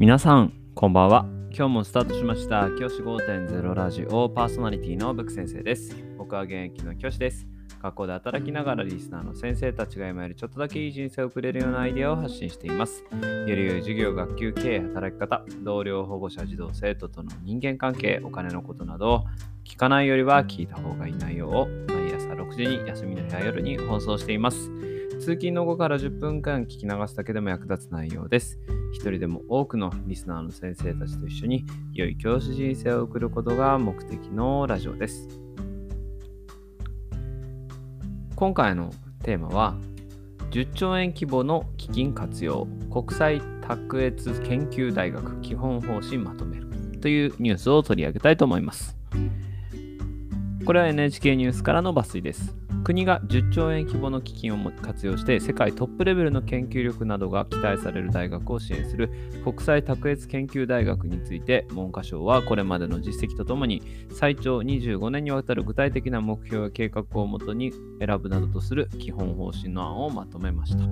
[0.00, 1.26] 皆さん、こんばんは。
[1.50, 5.94] 今日もスタートしました教師5.0ラジオパーソナリティのブック先生です。
[6.16, 7.46] 僕は現役の教師です。
[7.82, 13.04] 学校で働きながらリスナーの先生たちが今よりちょっとだけいい人生を送れるようなアイデアを発信しています。
[13.12, 19.26] より良い授業、学級経営、働き方、同僚、保護者、児童、生徒との人間関係、お金のことなど、
[19.66, 24.70] 聞かないよりは聞いた方がいい内容を毎朝6時に休みの日や夜に放送しています。
[25.20, 28.58] 通勤の後から10分間聞き流すだけでも役立つ内容です。
[28.94, 35.28] 一人でも多くのリスナーの先生たちと一緒に良い教師人生を送ることが目的のラジオです。
[38.34, 38.90] 今回の
[39.22, 39.76] テーマは
[40.52, 46.66] 10兆円規模の基金活用国際卓越研究大学基本方針まとめる
[47.02, 48.96] というニュースを取り上げたいと思います。
[50.64, 52.59] これは NHK ニュースからの抜粋です。
[52.82, 59.10] 国が10兆円規模の基金を活用して世界トップレベルの研究力などが期待される大学を支援する
[59.44, 70.84] 国際卓越研究大学について文科省はこれまでの実績とともに最長25年にわたる具体的な目標や計画をもとに選ぶなどとする基本方針の案をまとめました。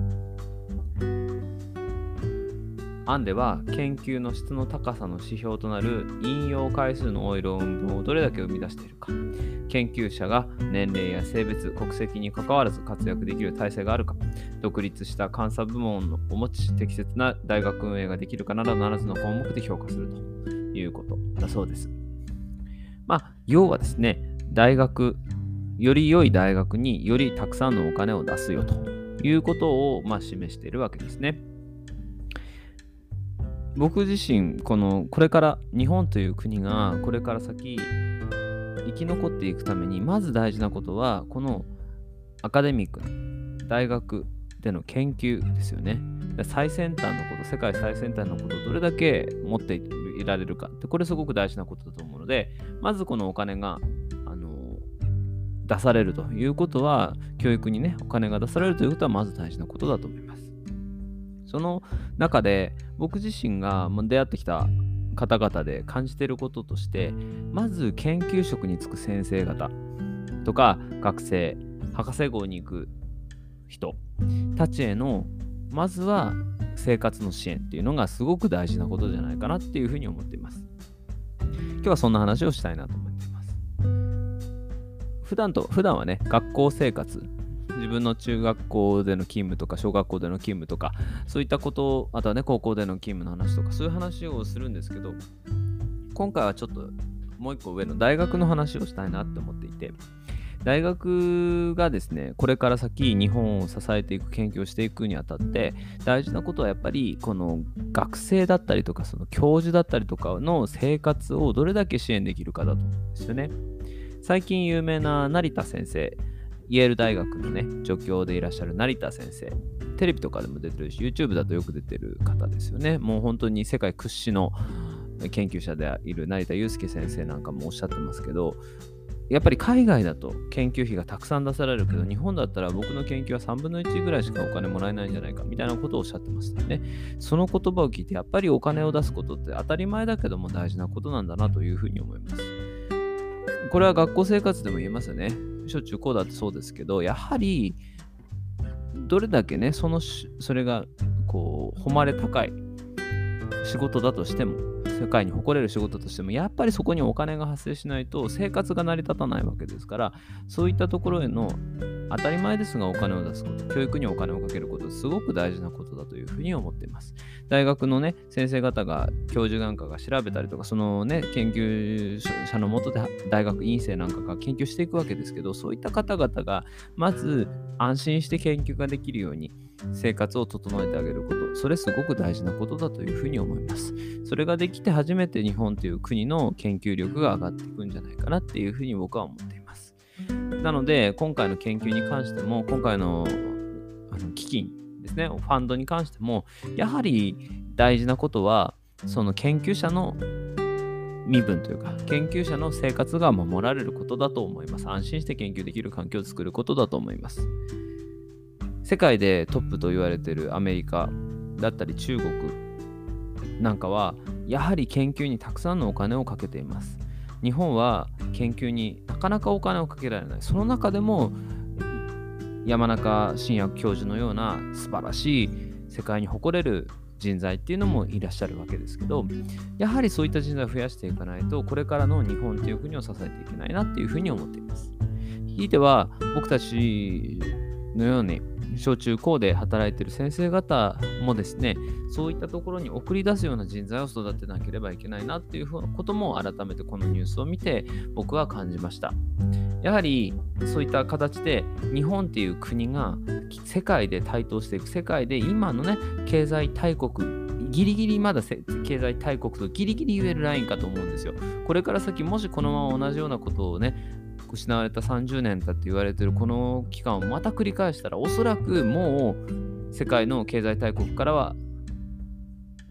[3.11, 9.11] 案では研究の質の高さの指標となる引用回数の多い論文をどれだけ生み出しているか。
[9.67, 14.15] 研究者が年齢や性別国籍にかかわらず活躍できる体制があるか。
[14.61, 21.17] 独立した監査部門を持ち適切な大学運営ができるかなど7つの項目で評価するということ。
[21.39, 21.89] だそうです。
[23.07, 24.21] まあ要はですね
[24.51, 25.17] 大学
[25.79, 28.75] より良い大学によりたくさんのお金を出すよと
[29.23, 31.48] いうことを、まあ、示しているわけですね。
[33.79, 41.63] 僕自身このこれから日本という国がこれから先生き残っていくためにまず大事なことはこの
[42.41, 44.25] アカデミックな大学
[44.59, 46.01] での研究ですよね。
[46.43, 50.69] 最先端のこと世界最先端のことをどれだけ持っていられるか。
[50.81, 52.49] でこれすごく大事なことだと思うので
[52.81, 53.79] まずこのお金が
[54.25, 54.77] あの
[55.65, 60.48] 出されるということは教育にねお金が出されるということはまず大事なことだと思います。
[61.49, 61.81] その
[62.17, 64.67] 中で僕自身が出会ってきた
[65.15, 67.11] 方々で感じてることとして
[67.51, 69.69] まず研究職に就く先生方
[70.45, 71.57] とか学生
[71.93, 72.89] 博士号に行く
[73.67, 73.95] 人
[74.55, 75.25] たちへの
[75.71, 76.33] まずは
[76.75, 80.63] 生活の支援っていうのがすごく大事なことじゃないかなっていうふうに思っています。
[81.41, 83.57] 今日はそんな話をしたいなと思っています。
[85.23, 87.38] 普段と普段はね学校生活
[87.75, 90.91] 自分の中学校での勤務とか小学校での勤務とか
[91.27, 95.13] そういったことあとはね高校での勤務の話とかそういう話をするんですけど
[96.13, 96.89] 今回はちょっと
[97.37, 99.91] もう一個上の大学の話をしたいなって思っていて
[100.63, 107.59] 大学がですねこれから先日本を支えていく研究をしていくにあたって大事なことはやっぱりこの
[107.93, 113.49] 学生だったりとかその教授だったりとかの生活をどれだけ支援できるかだと思うんですよね。
[114.21, 116.17] 最近有名な成田先生。
[116.69, 119.51] イェール大学のね、助教でいらっしゃる成田先生。
[119.97, 122.97] テレビとかでも出てるし、YouTube だとよく出てる方ですよね。
[122.99, 124.51] もう本当に世界屈指の
[125.31, 128.55] 研究者でいる成田悠介先生なんかもおっしゃってますけど、
[129.29, 136.81] やっぱり海外だと研究費がたくさん出されるけど、日本だったら僕の研究は3分の1ぐらいしかお金もらえないんじゃないかみたいなことをおっしゃってましたよね。
[137.19, 142.68] その言葉を聞いて、やっぱりお金を出すことって当たり前だけども大事なことなんだなというふうに思います。
[143.71, 145.31] これは学校生活でも言えますよね。
[145.67, 147.75] しょっちゅうこうだってそうですけど、やはり、
[149.07, 150.85] どれだけね、そのそれが、
[151.27, 152.53] こう、誉れ高い
[153.65, 154.57] 仕事だとしても、
[154.99, 160.13] 世界に誇れる仕事としても、やっぱりそこにお金が発生しないと生活が成り立たないわけですから、
[160.47, 161.51] そういったところへの
[162.09, 167.13] 当たり前ですがお金を出すこと、教育にお金をかけること、すごく大事なことだというふうに思っています。
[167.49, 176.65] 大学のね、先生方が、教授なんかが調べたりとか、そのね、研究者のもとで大学院生なんかが研究していくわけですけど、そういった方々が、
[176.95, 177.47] まず
[177.77, 179.51] 安心して研究ができるように、
[179.93, 183.93] 生活を整えてあげること、それすごく大事なことだというふうに思います。
[184.25, 189.58] それができて初めて日本という国の研究力が上がっていくんじゃないかなっていうふうに僕は思っています。
[190.63, 193.25] なので、今回の研究に関しても、今回の
[194.11, 194.69] あの基金
[195.01, 196.45] ですね、ファンドに関しても、
[196.75, 197.35] やはり
[197.75, 198.73] 大事なことは、
[199.05, 200.15] その研究者の
[201.25, 204.89] 身分というか、研究者の生活が守られることだと思います。
[204.89, 207.47] 安心して研究できる環境を作ることだと思います。
[208.89, 211.11] 世界でトップと言われているアメリカ
[211.57, 212.31] だったり中国
[213.61, 214.15] なんかは
[214.47, 216.97] やはり研究にたくさんのお金をかけています
[217.43, 220.41] 日本は研究になかなかお金をかけられない。
[220.41, 221.31] その中でも
[222.65, 225.49] 山中伸也教授のような素晴らしい
[225.89, 226.87] 世界に誇れる
[227.17, 229.25] 人材っていうのもいらっしゃるわけですけど
[229.77, 234.93] やはりそういった人材を増やしていかないとこれからの日本という国を支えていけないなっていうふうに思っています。
[235.47, 237.39] ひいては僕たち
[237.95, 238.41] のように
[238.77, 241.75] 小中高で働いている先生方もですね
[242.11, 249.13] そういったところに送り出すような人材を育てなければいけないなっていうことも改めてこのニュースを見て僕は感じました
[249.81, 250.33] やはり
[250.73, 251.63] そういった形で
[251.93, 253.17] 日本っていう国が
[253.65, 257.39] 世界で台頭していく世界で今のね経済大国
[257.69, 261.33] ギリギリまだ経済大国とギリギリ言えるラインかと思うんですよ。
[261.67, 264.18] これから先もしこのまま同じようなことをね
[264.51, 269.35] 失われた30年だって言われてるこの期間をまた繰り返したらおそらくも
[269.89, 271.55] う世界の経済大国からは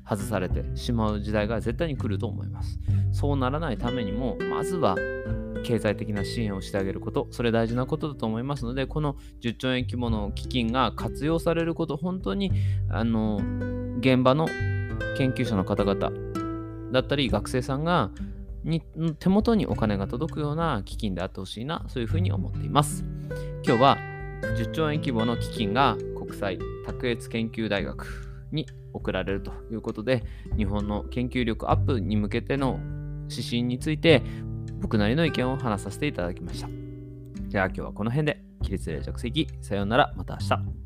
[0.09, 2.79] 外されてしまう時代が絶対に来ると思います。
[3.13, 4.97] そうならないためにもまずは
[5.65, 12.53] 経済的な支援をしてあげること、それ大事なことだと思いますので、この10兆円規模の基金が活用されること、本当に
[12.89, 13.41] あの
[14.01, 14.47] 現場の
[15.17, 16.11] 研究者の方々
[16.93, 18.11] だったり、学生さんが
[18.65, 18.83] に
[19.19, 23.05] 手元にお金が届くような基金であってほしいな、そういうふうに思っています。
[23.65, 23.99] 今日は
[24.43, 28.07] 10兆円規模の基金が国際卓越研究大学
[28.53, 30.25] に送られるということで、
[30.57, 32.81] 日本の研究力アップに向けての
[33.31, 34.23] 指針について
[34.81, 36.69] 僕なりの意見を話させていただきました。
[37.49, 40.78] じゃあ今日はこの辺で起立例着席さようならまた明日。